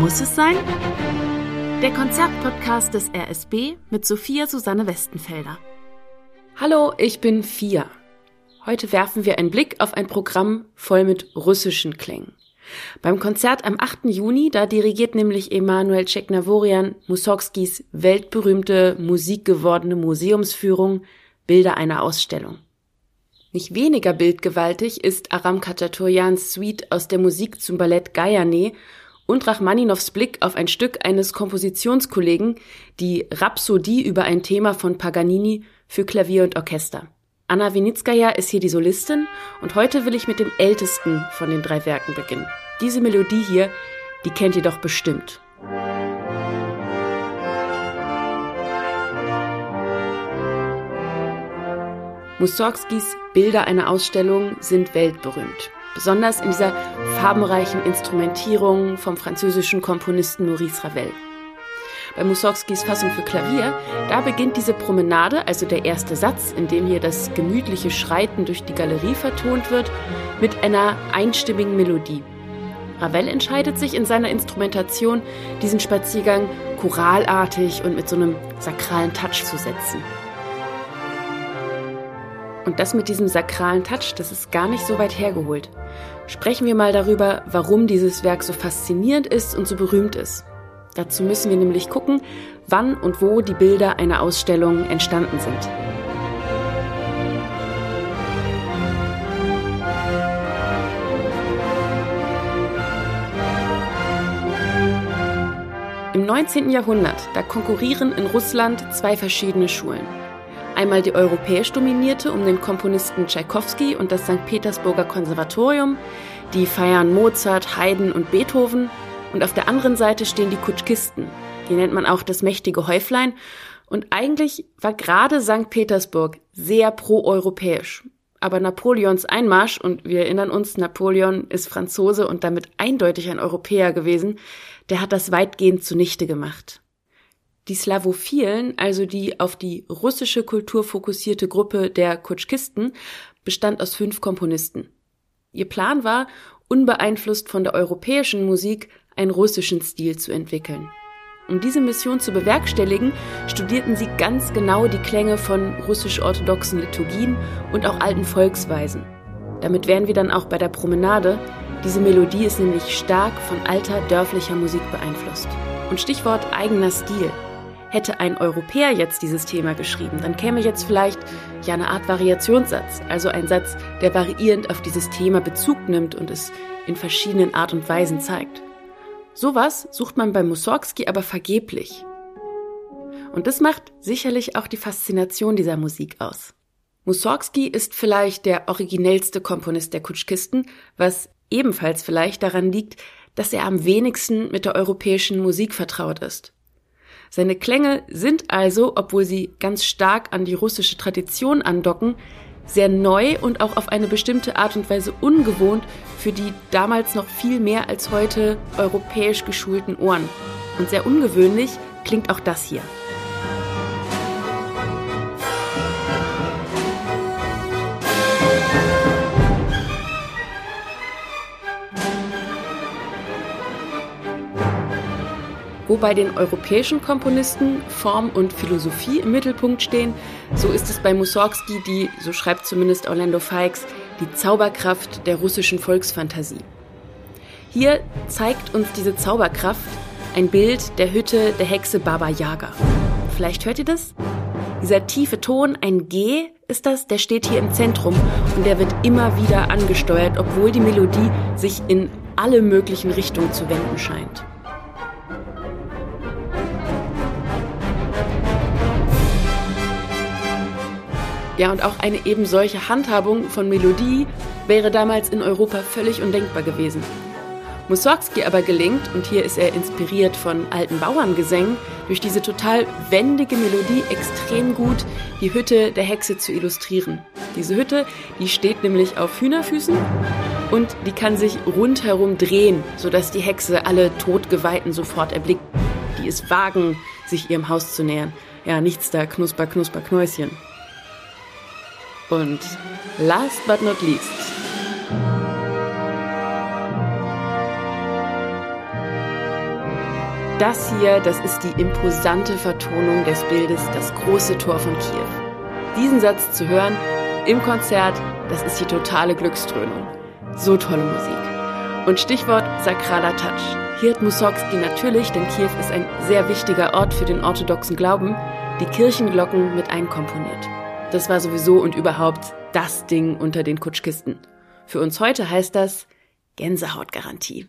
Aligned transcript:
Muss 0.00 0.20
es 0.20 0.34
sein? 0.34 0.56
Der 1.80 1.92
Konzertpodcast 1.92 2.92
des 2.94 3.10
RSB 3.14 3.76
mit 3.90 4.04
Sophia 4.04 4.48
Susanne 4.48 4.88
Westenfelder. 4.88 5.56
Hallo, 6.56 6.92
ich 6.98 7.20
bin 7.20 7.44
Fia. 7.44 7.88
Heute 8.66 8.90
werfen 8.90 9.24
wir 9.24 9.38
einen 9.38 9.52
Blick 9.52 9.76
auf 9.78 9.94
ein 9.94 10.08
Programm 10.08 10.64
voll 10.74 11.04
mit 11.04 11.36
russischen 11.36 11.96
Klängen. 11.96 12.32
Beim 13.02 13.20
Konzert 13.20 13.64
am 13.64 13.76
8. 13.78 14.06
Juni, 14.06 14.50
da 14.50 14.66
dirigiert 14.66 15.14
nämlich 15.14 15.52
Emanuel 15.52 16.06
Tscheknavorian 16.06 16.96
Mussorgskis 17.06 17.84
weltberühmte 17.92 18.96
musikgewordene 18.98 19.94
Museumsführung 19.94 21.02
Bilder 21.46 21.76
einer 21.76 22.02
Ausstellung. 22.02 22.58
Nicht 23.52 23.76
weniger 23.76 24.12
bildgewaltig 24.12 25.04
ist 25.04 25.30
Aram 25.32 25.60
Khachaturians 25.60 26.52
Suite 26.52 26.90
aus 26.90 27.06
der 27.06 27.20
Musik 27.20 27.60
zum 27.60 27.78
Ballett 27.78 28.12
Gayane 28.12 28.72
und 29.26 29.46
Rachmaninows 29.46 30.10
Blick 30.10 30.38
auf 30.40 30.56
ein 30.56 30.68
Stück 30.68 31.04
eines 31.04 31.32
Kompositionskollegen, 31.32 32.56
die 33.00 33.26
Rhapsodie 33.32 34.02
über 34.02 34.24
ein 34.24 34.42
Thema 34.42 34.74
von 34.74 34.98
Paganini 34.98 35.64
für 35.88 36.04
Klavier 36.04 36.44
und 36.44 36.56
Orchester. 36.56 37.08
Anna 37.46 37.74
Winitskaya 37.74 38.30
ist 38.30 38.48
hier 38.48 38.60
die 38.60 38.68
Solistin 38.68 39.26
und 39.60 39.74
heute 39.74 40.06
will 40.06 40.14
ich 40.14 40.28
mit 40.28 40.38
dem 40.38 40.50
ältesten 40.58 41.24
von 41.32 41.50
den 41.50 41.62
drei 41.62 41.84
Werken 41.84 42.14
beginnen. 42.14 42.46
Diese 42.80 43.00
Melodie 43.00 43.42
hier, 43.42 43.70
die 44.24 44.30
kennt 44.30 44.56
ihr 44.56 44.62
doch 44.62 44.78
bestimmt. 44.78 45.40
Mussorgskis 52.38 53.16
Bilder 53.32 53.66
einer 53.66 53.88
Ausstellung 53.88 54.56
sind 54.60 54.94
weltberühmt. 54.94 55.70
Besonders 55.94 56.40
in 56.40 56.50
dieser 56.50 56.72
farbenreichen 57.20 57.82
Instrumentierung 57.84 58.98
vom 58.98 59.16
französischen 59.16 59.80
Komponisten 59.80 60.46
Maurice 60.46 60.82
Ravel. 60.82 61.12
Bei 62.16 62.24
Mussorgskis 62.24 62.82
Fassung 62.84 63.10
für 63.10 63.22
Klavier, 63.22 63.72
da 64.08 64.20
beginnt 64.20 64.56
diese 64.56 64.72
Promenade, 64.72 65.46
also 65.46 65.66
der 65.66 65.84
erste 65.84 66.16
Satz, 66.16 66.52
in 66.56 66.68
dem 66.68 66.86
hier 66.86 67.00
das 67.00 67.32
gemütliche 67.34 67.90
Schreiten 67.90 68.44
durch 68.44 68.64
die 68.64 68.74
Galerie 68.74 69.14
vertont 69.14 69.70
wird, 69.70 69.90
mit 70.40 70.62
einer 70.62 70.96
einstimmigen 71.12 71.76
Melodie. 71.76 72.22
Ravel 73.00 73.28
entscheidet 73.28 73.78
sich 73.78 73.94
in 73.94 74.04
seiner 74.04 74.30
Instrumentation, 74.30 75.22
diesen 75.62 75.80
Spaziergang 75.80 76.48
choralartig 76.80 77.82
und 77.84 77.96
mit 77.96 78.08
so 78.08 78.16
einem 78.16 78.36
sakralen 78.60 79.12
Touch 79.12 79.44
zu 79.44 79.56
setzen. 79.56 80.02
Und 82.64 82.80
das 82.80 82.94
mit 82.94 83.08
diesem 83.08 83.28
sakralen 83.28 83.84
Touch, 83.84 84.14
das 84.16 84.32
ist 84.32 84.50
gar 84.50 84.68
nicht 84.68 84.86
so 84.86 84.98
weit 84.98 85.18
hergeholt. 85.18 85.68
Sprechen 86.26 86.66
wir 86.66 86.74
mal 86.74 86.92
darüber, 86.92 87.42
warum 87.46 87.86
dieses 87.86 88.24
Werk 88.24 88.42
so 88.42 88.52
faszinierend 88.52 89.26
ist 89.26 89.56
und 89.56 89.68
so 89.68 89.76
berühmt 89.76 90.16
ist. 90.16 90.44
Dazu 90.94 91.22
müssen 91.22 91.50
wir 91.50 91.56
nämlich 91.56 91.90
gucken, 91.90 92.22
wann 92.66 92.94
und 92.94 93.20
wo 93.20 93.40
die 93.40 93.54
Bilder 93.54 93.98
einer 93.98 94.22
Ausstellung 94.22 94.84
entstanden 94.88 95.38
sind. 95.40 95.68
Im 106.14 106.26
19. 106.26 106.70
Jahrhundert, 106.70 107.28
da 107.34 107.42
konkurrieren 107.42 108.12
in 108.12 108.26
Russland 108.26 108.84
zwei 108.94 109.16
verschiedene 109.16 109.68
Schulen. 109.68 110.23
Einmal 110.74 111.02
die 111.02 111.14
europäisch 111.14 111.70
dominierte 111.70 112.32
um 112.32 112.44
den 112.44 112.60
Komponisten 112.60 113.28
Tschaikowski 113.28 113.94
und 113.94 114.10
das 114.10 114.24
St. 114.24 114.44
Petersburger 114.46 115.04
Konservatorium, 115.04 115.96
die 116.52 116.66
feiern 116.66 117.14
Mozart, 117.14 117.76
Haydn 117.76 118.10
und 118.10 118.32
Beethoven. 118.32 118.90
Und 119.32 119.44
auf 119.44 119.54
der 119.54 119.68
anderen 119.68 119.96
Seite 119.96 120.26
stehen 120.26 120.50
die 120.50 120.56
Kutschkisten. 120.56 121.28
Die 121.68 121.74
nennt 121.74 121.92
man 121.92 122.06
auch 122.06 122.24
das 122.24 122.42
mächtige 122.42 122.88
Häuflein. 122.88 123.34
Und 123.86 124.08
eigentlich 124.10 124.66
war 124.80 124.94
gerade 124.94 125.40
St. 125.40 125.70
Petersburg 125.70 126.38
sehr 126.52 126.90
proeuropäisch. 126.90 128.02
Aber 128.40 128.58
Napoleons 128.58 129.24
Einmarsch, 129.24 129.78
und 129.78 130.04
wir 130.04 130.20
erinnern 130.20 130.50
uns, 130.50 130.76
Napoleon 130.76 131.46
ist 131.50 131.68
Franzose 131.68 132.26
und 132.26 132.42
damit 132.42 132.68
eindeutig 132.78 133.30
ein 133.30 133.38
Europäer 133.38 133.92
gewesen, 133.92 134.40
der 134.90 135.00
hat 135.00 135.12
das 135.12 135.30
weitgehend 135.30 135.84
zunichte 135.84 136.26
gemacht. 136.26 136.82
Die 137.68 137.74
Slavophilen, 137.74 138.74
also 138.76 139.06
die 139.06 139.40
auf 139.40 139.56
die 139.56 139.86
russische 139.90 140.42
Kultur 140.42 140.84
fokussierte 140.84 141.48
Gruppe 141.48 141.88
der 141.88 142.18
Kutschkisten, 142.18 142.92
bestand 143.42 143.80
aus 143.80 143.94
fünf 143.94 144.20
Komponisten. 144.20 144.90
Ihr 145.52 145.68
Plan 145.68 146.04
war, 146.04 146.26
unbeeinflusst 146.68 147.48
von 147.48 147.64
der 147.64 147.72
europäischen 147.72 148.44
Musik 148.44 148.90
einen 149.16 149.30
russischen 149.30 149.80
Stil 149.80 150.18
zu 150.18 150.32
entwickeln. 150.32 150.90
Um 151.48 151.60
diese 151.60 151.80
Mission 151.80 152.20
zu 152.20 152.32
bewerkstelligen, 152.32 153.12
studierten 153.46 153.96
sie 153.96 154.08
ganz 154.18 154.52
genau 154.52 154.86
die 154.86 154.98
Klänge 154.98 155.38
von 155.38 155.74
russisch-orthodoxen 155.82 156.80
Liturgien 156.80 157.36
und 157.72 157.86
auch 157.86 158.00
alten 158.00 158.24
Volksweisen. 158.24 159.04
Damit 159.60 159.86
wären 159.86 160.06
wir 160.06 160.14
dann 160.14 160.30
auch 160.30 160.46
bei 160.46 160.58
der 160.58 160.68
Promenade. 160.68 161.38
Diese 161.82 162.00
Melodie 162.00 162.44
ist 162.44 162.60
nämlich 162.60 162.98
stark 162.98 163.32
von 163.42 163.58
alter 163.66 164.00
dörflicher 164.08 164.54
Musik 164.54 164.82
beeinflusst. 164.90 165.48
Und 165.90 166.00
Stichwort 166.00 166.46
eigener 166.52 166.90
Stil. 166.90 167.30
Hätte 167.94 168.18
ein 168.18 168.36
Europäer 168.36 168.90
jetzt 168.90 169.22
dieses 169.22 169.44
Thema 169.44 169.72
geschrieben, 169.74 170.18
dann 170.20 170.36
käme 170.36 170.58
jetzt 170.58 170.82
vielleicht 170.82 171.20
ja 171.64 171.74
eine 171.74 171.90
Art 171.90 172.08
Variationssatz, 172.08 173.00
also 173.08 173.28
ein 173.28 173.46
Satz, 173.46 173.76
der 174.02 174.12
variierend 174.12 174.68
auf 174.68 174.82
dieses 174.82 175.10
Thema 175.10 175.40
Bezug 175.40 175.88
nimmt 175.88 176.16
und 176.16 176.28
es 176.28 176.50
in 176.88 176.96
verschiedenen 176.96 177.54
Art 177.54 177.72
und 177.72 177.88
Weisen 177.88 178.20
zeigt. 178.20 178.62
Sowas 179.32 179.86
sucht 179.92 180.16
man 180.16 180.32
bei 180.32 180.42
Mussorgsky 180.42 181.06
aber 181.06 181.22
vergeblich. 181.22 182.04
Und 183.32 183.46
das 183.46 183.60
macht 183.60 183.92
sicherlich 184.00 184.56
auch 184.56 184.66
die 184.66 184.76
Faszination 184.76 185.54
dieser 185.54 185.76
Musik 185.76 186.16
aus. 186.18 186.52
Mussorgsky 187.04 187.68
ist 187.68 187.94
vielleicht 187.94 188.44
der 188.44 188.66
originellste 188.66 189.40
Komponist 189.40 189.92
der 189.92 190.02
Kutschkisten, 190.02 190.66
was 190.96 191.28
ebenfalls 191.48 192.02
vielleicht 192.02 192.42
daran 192.42 192.72
liegt, 192.72 192.96
dass 193.36 193.52
er 193.52 193.64
am 193.64 193.84
wenigsten 193.84 194.50
mit 194.50 194.64
der 194.64 194.74
europäischen 194.74 195.38
Musik 195.38 195.72
vertraut 195.72 196.18
ist. 196.18 196.54
Seine 197.36 197.56
Klänge 197.56 198.04
sind 198.06 198.52
also, 198.52 198.92
obwohl 198.94 199.24
sie 199.24 199.50
ganz 199.58 199.82
stark 199.84 200.28
an 200.30 200.44
die 200.44 200.54
russische 200.54 200.96
Tradition 200.96 201.62
andocken, 201.62 202.14
sehr 202.64 202.88
neu 202.88 203.36
und 203.40 203.60
auch 203.60 203.76
auf 203.76 203.88
eine 203.88 204.06
bestimmte 204.06 204.54
Art 204.54 204.76
und 204.76 204.88
Weise 204.88 205.12
ungewohnt 205.20 205.82
für 206.16 206.30
die 206.30 206.52
damals 206.70 207.16
noch 207.16 207.26
viel 207.26 207.58
mehr 207.58 207.88
als 207.88 208.12
heute 208.12 208.56
europäisch 208.78 209.44
geschulten 209.44 209.96
Ohren. 209.96 210.28
Und 210.78 210.90
sehr 210.90 211.06
ungewöhnlich 211.06 211.70
klingt 212.04 212.30
auch 212.30 212.38
das 212.38 212.66
hier. 212.66 212.82
Wo 225.94 225.98
bei 225.98 226.12
den 226.12 226.36
europäischen 226.36 227.00
Komponisten 227.00 227.80
Form 227.86 228.30
und 228.30 228.52
Philosophie 228.52 229.20
im 229.20 229.30
Mittelpunkt 229.30 229.80
stehen, 229.80 230.12
so 230.56 230.66
ist 230.72 230.90
es 230.90 230.98
bei 230.98 231.14
Mussorgsky 231.14 231.80
die, 231.86 232.10
so 232.20 232.32
schreibt 232.32 232.66
zumindest 232.66 233.08
Orlando 233.08 233.38
Fikes, 233.38 233.86
die 234.18 234.28
Zauberkraft 234.34 235.24
der 235.24 235.36
russischen 235.36 235.78
Volksfantasie. 235.78 236.58
Hier 237.70 238.00
zeigt 238.26 238.74
uns 238.74 238.88
diese 238.96 239.14
Zauberkraft 239.14 239.88
ein 240.34 240.48
Bild 240.48 240.98
der 240.98 241.12
Hütte 241.12 241.52
der 241.60 241.66
Hexe 241.66 242.00
Baba 242.00 242.28
Yaga. 242.28 242.72
Vielleicht 243.36 243.64
hört 243.64 243.78
ihr 243.78 243.84
das? 243.84 244.14
Dieser 244.82 245.06
tiefe 245.06 245.40
Ton, 245.40 245.78
ein 245.80 246.08
G 246.08 246.46
ist 246.66 246.86
das, 246.86 247.06
der 247.06 247.18
steht 247.18 247.46
hier 247.46 247.60
im 247.60 247.72
Zentrum 247.72 248.16
und 248.56 248.66
der 248.66 248.80
wird 248.80 248.92
immer 249.04 249.36
wieder 249.36 249.70
angesteuert, 249.70 250.38
obwohl 250.38 250.72
die 250.72 250.80
Melodie 250.80 251.30
sich 251.54 251.82
in 251.86 252.10
alle 252.34 252.62
möglichen 252.62 253.12
Richtungen 253.12 253.52
zu 253.52 253.68
wenden 253.68 253.96
scheint. 253.96 254.44
Ja, 261.56 261.70
und 261.70 261.84
auch 261.84 261.98
eine 262.00 262.26
eben 262.26 262.46
solche 262.46 262.88
Handhabung 262.88 263.48
von 263.48 263.68
Melodie 263.68 264.26
wäre 264.66 264.90
damals 264.90 265.28
in 265.28 265.40
Europa 265.40 265.78
völlig 265.78 266.20
undenkbar 266.20 266.62
gewesen. 266.62 267.02
Mussorgsky 267.88 268.44
aber 268.44 268.62
gelingt, 268.62 269.10
und 269.14 269.26
hier 269.26 269.44
ist 269.44 269.58
er 269.58 269.74
inspiriert 269.74 270.36
von 270.36 270.66
alten 270.70 270.98
Bauerngesängen, 270.98 271.76
durch 272.06 272.18
diese 272.18 272.40
total 272.40 272.86
wendige 273.10 273.56
Melodie 273.56 274.02
extrem 274.10 274.74
gut 274.74 275.04
die 275.40 275.52
Hütte 275.52 275.92
der 275.92 276.04
Hexe 276.04 276.38
zu 276.38 276.52
illustrieren. 276.52 277.20
Diese 277.56 277.76
Hütte, 277.76 278.06
die 278.40 278.48
steht 278.48 278.82
nämlich 278.82 279.18
auf 279.18 279.40
Hühnerfüßen 279.40 279.96
und 280.70 280.96
die 281.06 281.12
kann 281.12 281.36
sich 281.36 281.58
rundherum 281.66 282.38
drehen, 282.38 282.82
sodass 282.96 283.30
die 283.30 283.40
Hexe 283.40 283.86
alle 283.86 284.10
Todgeweihten 284.18 284.92
sofort 284.92 285.32
erblickt, 285.32 285.62
die 286.18 286.26
es 286.26 286.50
wagen, 286.50 286.96
sich 287.26 287.50
ihrem 287.50 287.68
Haus 287.68 287.94
zu 287.94 288.02
nähern. 288.02 288.32
Ja, 288.64 288.80
nichts 288.80 289.10
da, 289.10 289.26
Knusper, 289.26 289.66
Knusper, 289.66 290.00
Knäuschen. 290.00 290.50
Und 292.30 292.60
last 293.18 293.66
but 293.66 293.82
not 293.82 294.00
least. 294.00 294.30
Das 300.58 300.92
hier, 300.98 301.20
das 301.20 301.38
ist 301.40 301.60
die 301.60 301.82
imposante 301.82 302.56
Vertonung 302.56 303.24
des 303.24 303.42
Bildes 303.44 303.82
Das 303.92 304.14
große 304.14 304.56
Tor 304.56 304.78
von 304.78 304.94
Kiew. 304.98 305.26
Diesen 305.96 306.20
Satz 306.20 306.52
zu 306.52 306.66
hören 306.66 306.96
im 307.46 307.62
Konzert, 307.62 308.18
das 308.48 308.62
ist 308.62 308.80
die 308.80 308.86
totale 308.86 309.34
Glücksdröhnung. 309.34 310.06
So 310.56 310.78
tolle 310.78 311.04
Musik. 311.04 312.06
Und 312.06 312.20
Stichwort 312.20 312.64
sakraler 312.82 313.36
Touch. 313.36 314.00
Hier 314.00 314.14
hat 314.14 314.22
Mussorgsky 314.22 314.76
natürlich, 314.76 315.30
denn 315.32 315.46
Kiew 315.48 315.68
ist 315.78 315.90
ein 315.90 316.06
sehr 316.26 316.48
wichtiger 316.48 316.94
Ort 316.94 317.12
für 317.12 317.26
den 317.26 317.44
orthodoxen 317.44 317.96
Glauben, 317.96 318.34
die 318.80 318.86
Kirchenglocken 318.86 319.74
mit 319.74 319.90
einkomponiert. 319.90 320.68
Das 321.10 321.28
war 321.28 321.40
sowieso 321.40 321.80
und 321.80 321.94
überhaupt 321.94 322.54
das 322.72 323.06
Ding 323.06 323.36
unter 323.36 323.62
den 323.62 323.78
Kutschkisten. 323.78 324.38
Für 324.86 325.00
uns 325.00 325.20
heute 325.20 325.48
heißt 325.48 325.74
das 325.74 326.06
Gänsehautgarantie. 326.56 327.68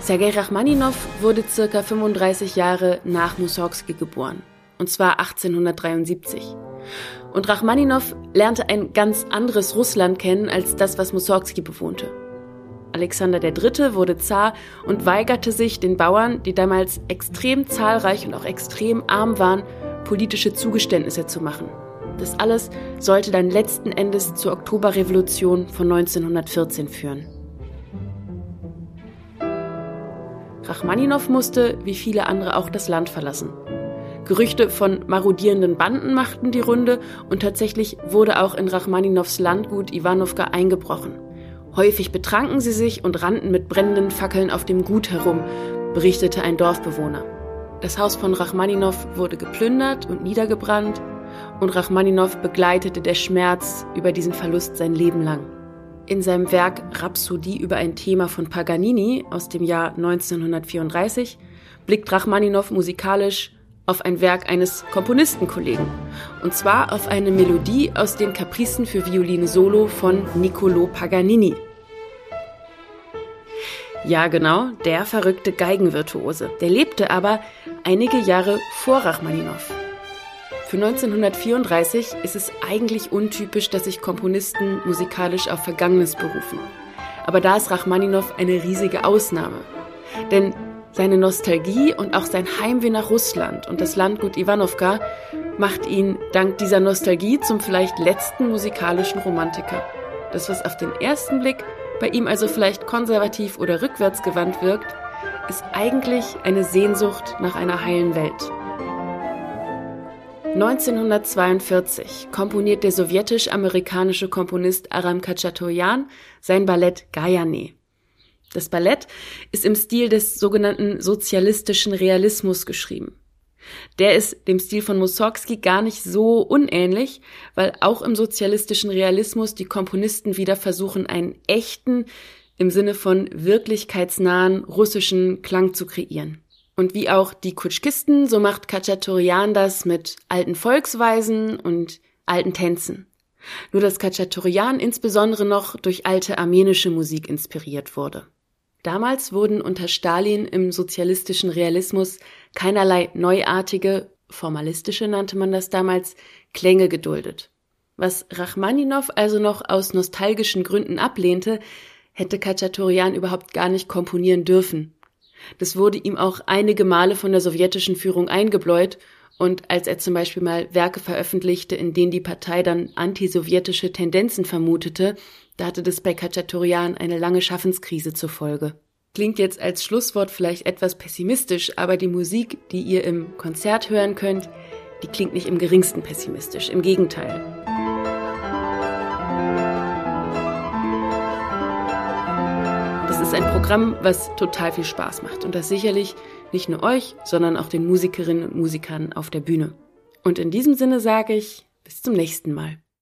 Sergei 0.00 0.30
Rachmaninow 0.30 0.96
wurde 1.20 1.44
circa 1.48 1.82
35 1.82 2.56
Jahre 2.56 3.00
nach 3.04 3.38
Mussorgsky 3.38 3.92
geboren, 3.92 4.42
und 4.78 4.90
zwar 4.90 5.20
1873. 5.20 6.56
Und 7.32 7.48
Rachmaninow 7.48 8.16
lernte 8.34 8.68
ein 8.68 8.92
ganz 8.92 9.24
anderes 9.30 9.76
Russland 9.76 10.18
kennen 10.18 10.48
als 10.48 10.74
das, 10.74 10.98
was 10.98 11.12
Mussorgsky 11.12 11.60
bewohnte. 11.60 12.10
Alexander 12.92 13.42
III. 13.42 13.94
wurde 13.94 14.16
Zar 14.16 14.54
und 14.86 15.06
weigerte 15.06 15.52
sich, 15.52 15.80
den 15.80 15.96
Bauern, 15.96 16.42
die 16.42 16.54
damals 16.54 17.00
extrem 17.08 17.66
zahlreich 17.66 18.26
und 18.26 18.34
auch 18.34 18.44
extrem 18.44 19.04
arm 19.06 19.38
waren, 19.38 19.62
politische 20.04 20.52
Zugeständnisse 20.52 21.26
zu 21.26 21.40
machen. 21.40 21.68
Das 22.18 22.38
alles 22.38 22.70
sollte 22.98 23.30
dann 23.30 23.50
letzten 23.50 23.92
Endes 23.92 24.34
zur 24.34 24.52
Oktoberrevolution 24.52 25.68
von 25.68 25.90
1914 25.90 26.88
führen. 26.88 27.26
Rachmaninow 30.64 31.28
musste, 31.28 31.78
wie 31.84 31.94
viele 31.94 32.26
andere, 32.26 32.56
auch 32.56 32.70
das 32.70 32.88
Land 32.88 33.08
verlassen. 33.08 33.50
Gerüchte 34.26 34.70
von 34.70 35.00
marodierenden 35.08 35.76
Banden 35.76 36.14
machten 36.14 36.52
die 36.52 36.60
Runde 36.60 37.00
und 37.28 37.42
tatsächlich 37.42 37.96
wurde 38.06 38.40
auch 38.40 38.54
in 38.54 38.68
Rachmaninows 38.68 39.40
Landgut 39.40 39.92
Ivanovka 39.92 40.44
eingebrochen. 40.44 41.18
Häufig 41.76 42.10
betranken 42.10 42.60
sie 42.60 42.72
sich 42.72 43.04
und 43.04 43.22
rannten 43.22 43.50
mit 43.50 43.68
brennenden 43.68 44.10
Fackeln 44.10 44.50
auf 44.50 44.64
dem 44.64 44.84
Gut 44.84 45.10
herum, 45.10 45.40
berichtete 45.94 46.42
ein 46.42 46.56
Dorfbewohner. 46.56 47.24
Das 47.80 47.96
Haus 47.96 48.16
von 48.16 48.34
Rachmaninow 48.34 49.06
wurde 49.16 49.36
geplündert 49.36 50.06
und 50.06 50.22
niedergebrannt 50.22 51.00
und 51.60 51.70
Rachmaninow 51.70 52.36
begleitete 52.36 53.00
der 53.00 53.14
Schmerz 53.14 53.86
über 53.94 54.12
diesen 54.12 54.32
Verlust 54.32 54.76
sein 54.76 54.94
Leben 54.94 55.22
lang. 55.22 55.46
In 56.06 56.22
seinem 56.22 56.50
Werk 56.50 56.82
Rhapsodie 57.00 57.58
über 57.58 57.76
ein 57.76 57.94
Thema 57.94 58.28
von 58.28 58.48
Paganini 58.48 59.24
aus 59.30 59.48
dem 59.48 59.62
Jahr 59.62 59.94
1934 59.96 61.38
blickt 61.86 62.10
Rachmaninow 62.10 62.68
musikalisch 62.72 63.52
auf 63.90 64.04
ein 64.04 64.20
Werk 64.20 64.48
eines 64.48 64.84
Komponistenkollegen. 64.92 65.86
Und 66.42 66.54
zwar 66.54 66.92
auf 66.92 67.08
eine 67.08 67.30
Melodie 67.30 67.90
aus 67.94 68.16
den 68.16 68.32
Kapricen 68.32 68.86
für 68.86 69.04
Violine 69.04 69.48
Solo 69.48 69.88
von 69.88 70.22
Niccolo 70.34 70.86
Paganini. 70.86 71.56
Ja, 74.04 74.28
genau, 74.28 74.68
der 74.84 75.04
verrückte 75.04 75.52
Geigenvirtuose. 75.52 76.50
Der 76.60 76.70
lebte 76.70 77.10
aber 77.10 77.40
einige 77.84 78.18
Jahre 78.18 78.58
vor 78.76 78.98
Rachmaninow. 78.98 79.70
Für 80.68 80.76
1934 80.76 82.14
ist 82.22 82.36
es 82.36 82.52
eigentlich 82.66 83.10
untypisch, 83.10 83.70
dass 83.70 83.84
sich 83.84 84.00
Komponisten 84.00 84.80
musikalisch 84.86 85.48
auf 85.48 85.64
Vergangenes 85.64 86.14
berufen. 86.14 86.60
Aber 87.26 87.40
da 87.40 87.56
ist 87.56 87.70
Rachmaninow 87.70 88.34
eine 88.38 88.62
riesige 88.62 89.04
Ausnahme. 89.04 89.58
Denn 90.30 90.54
seine 90.92 91.18
Nostalgie 91.18 91.94
und 91.94 92.14
auch 92.14 92.24
sein 92.24 92.46
Heimweh 92.60 92.90
nach 92.90 93.10
Russland 93.10 93.68
und 93.68 93.80
das 93.80 93.96
Landgut 93.96 94.36
Ivanovka 94.36 95.00
macht 95.58 95.86
ihn 95.86 96.18
dank 96.32 96.58
dieser 96.58 96.80
Nostalgie 96.80 97.38
zum 97.40 97.60
vielleicht 97.60 97.98
letzten 97.98 98.48
musikalischen 98.48 99.20
Romantiker. 99.20 99.84
Das, 100.32 100.48
was 100.48 100.64
auf 100.64 100.76
den 100.76 100.92
ersten 101.00 101.40
Blick 101.40 101.64
bei 102.00 102.08
ihm 102.08 102.26
also 102.26 102.48
vielleicht 102.48 102.86
konservativ 102.86 103.58
oder 103.58 103.82
rückwärtsgewandt 103.82 104.62
wirkt, 104.62 104.94
ist 105.48 105.64
eigentlich 105.72 106.24
eine 106.44 106.64
Sehnsucht 106.64 107.36
nach 107.40 107.56
einer 107.56 107.84
heilen 107.84 108.14
Welt. 108.14 108.50
1942 110.54 112.28
komponiert 112.32 112.82
der 112.82 112.90
sowjetisch-amerikanische 112.90 114.28
Komponist 114.28 114.90
Aram 114.90 115.20
Khachaturian 115.20 116.08
sein 116.40 116.66
Ballett 116.66 117.06
Gayane. 117.12 117.79
Das 118.52 118.68
Ballett 118.68 119.06
ist 119.52 119.64
im 119.64 119.74
Stil 119.74 120.08
des 120.08 120.36
sogenannten 120.36 121.00
sozialistischen 121.00 121.92
Realismus 121.92 122.66
geschrieben. 122.66 123.16
Der 123.98 124.16
ist 124.16 124.48
dem 124.48 124.58
Stil 124.58 124.82
von 124.82 124.98
Mussorgsky 124.98 125.58
gar 125.58 125.82
nicht 125.82 126.02
so 126.02 126.40
unähnlich, 126.40 127.20
weil 127.54 127.72
auch 127.80 128.02
im 128.02 128.16
sozialistischen 128.16 128.90
Realismus 128.90 129.54
die 129.54 129.66
Komponisten 129.66 130.36
wieder 130.36 130.56
versuchen, 130.56 131.06
einen 131.06 131.38
echten, 131.46 132.06
im 132.56 132.70
Sinne 132.70 132.94
von 132.94 133.28
wirklichkeitsnahen 133.32 134.64
russischen 134.64 135.42
Klang 135.42 135.72
zu 135.74 135.86
kreieren. 135.86 136.42
Und 136.76 136.94
wie 136.94 137.10
auch 137.10 137.34
die 137.34 137.54
Kutschkisten, 137.54 138.26
so 138.26 138.40
macht 138.40 138.68
Kachaturian 138.68 139.54
das 139.54 139.84
mit 139.84 140.16
alten 140.28 140.54
Volksweisen 140.54 141.60
und 141.60 142.00
alten 142.26 142.52
Tänzen. 142.52 143.06
Nur 143.72 143.82
dass 143.82 143.98
Kachaturian 143.98 144.80
insbesondere 144.80 145.44
noch 145.44 145.76
durch 145.76 146.06
alte 146.06 146.38
armenische 146.38 146.90
Musik 146.90 147.28
inspiriert 147.28 147.96
wurde. 147.96 148.26
Damals 148.82 149.32
wurden 149.32 149.60
unter 149.60 149.88
Stalin 149.88 150.46
im 150.46 150.72
sozialistischen 150.72 151.50
Realismus 151.50 152.18
keinerlei 152.54 153.10
neuartige, 153.14 154.10
formalistische 154.30 155.06
nannte 155.06 155.36
man 155.36 155.52
das 155.52 155.68
damals, 155.68 156.16
Klänge 156.54 156.88
geduldet. 156.88 157.50
Was 157.96 158.26
Rachmaninow 158.30 159.10
also 159.14 159.38
noch 159.38 159.62
aus 159.68 159.92
nostalgischen 159.92 160.64
Gründen 160.64 160.98
ablehnte, 160.98 161.60
hätte 162.12 162.38
Kachaturian 162.38 163.14
überhaupt 163.14 163.52
gar 163.52 163.68
nicht 163.68 163.88
komponieren 163.88 164.44
dürfen. 164.44 164.94
Das 165.58 165.76
wurde 165.76 165.98
ihm 165.98 166.16
auch 166.16 166.40
einige 166.46 166.84
Male 166.84 167.16
von 167.16 167.32
der 167.32 167.40
sowjetischen 167.40 167.96
Führung 167.96 168.28
eingebläut 168.28 168.98
und 169.38 169.70
als 169.70 169.86
er 169.86 169.98
zum 169.98 170.14
Beispiel 170.14 170.42
mal 170.42 170.68
Werke 170.72 171.00
veröffentlichte, 171.00 171.74
in 171.74 171.92
denen 171.92 172.10
die 172.10 172.20
Partei 172.20 172.62
dann 172.62 172.90
antisowjetische 172.94 173.92
Tendenzen 173.92 174.44
vermutete, 174.44 175.14
da 175.56 175.66
hatte 175.66 175.82
das 175.82 176.00
bei 176.00 176.14
Kachaturian 176.14 176.96
eine 176.96 177.18
lange 177.18 177.42
Schaffenskrise 177.42 178.12
zur 178.12 178.28
Folge. 178.28 178.74
Klingt 179.14 179.38
jetzt 179.38 179.60
als 179.60 179.82
Schlusswort 179.82 180.30
vielleicht 180.30 180.66
etwas 180.66 180.96
pessimistisch, 180.96 181.76
aber 181.76 181.96
die 181.96 182.08
Musik, 182.08 182.58
die 182.70 182.82
ihr 182.82 183.04
im 183.04 183.36
Konzert 183.38 183.90
hören 183.90 184.14
könnt, 184.14 184.48
die 185.02 185.08
klingt 185.08 185.34
nicht 185.34 185.46
im 185.46 185.58
geringsten 185.58 186.02
pessimistisch. 186.02 186.68
Im 186.68 186.82
Gegenteil. 186.82 187.60
ist 193.30 193.40
ein 193.40 193.52
Programm, 193.52 193.96
was 194.02 194.34
total 194.34 194.72
viel 194.72 194.82
Spaß 194.82 195.22
macht 195.22 195.44
und 195.44 195.54
das 195.54 195.68
sicherlich 195.68 196.16
nicht 196.52 196.68
nur 196.68 196.82
euch, 196.82 197.16
sondern 197.24 197.56
auch 197.56 197.68
den 197.68 197.86
Musikerinnen 197.86 198.44
und 198.44 198.56
Musikern 198.56 199.12
auf 199.12 199.30
der 199.30 199.40
Bühne. 199.40 199.74
Und 200.22 200.38
in 200.38 200.50
diesem 200.50 200.74
Sinne 200.74 201.00
sage 201.00 201.34
ich 201.34 201.66
bis 201.84 202.02
zum 202.02 202.14
nächsten 202.14 202.52
Mal. 202.52 202.78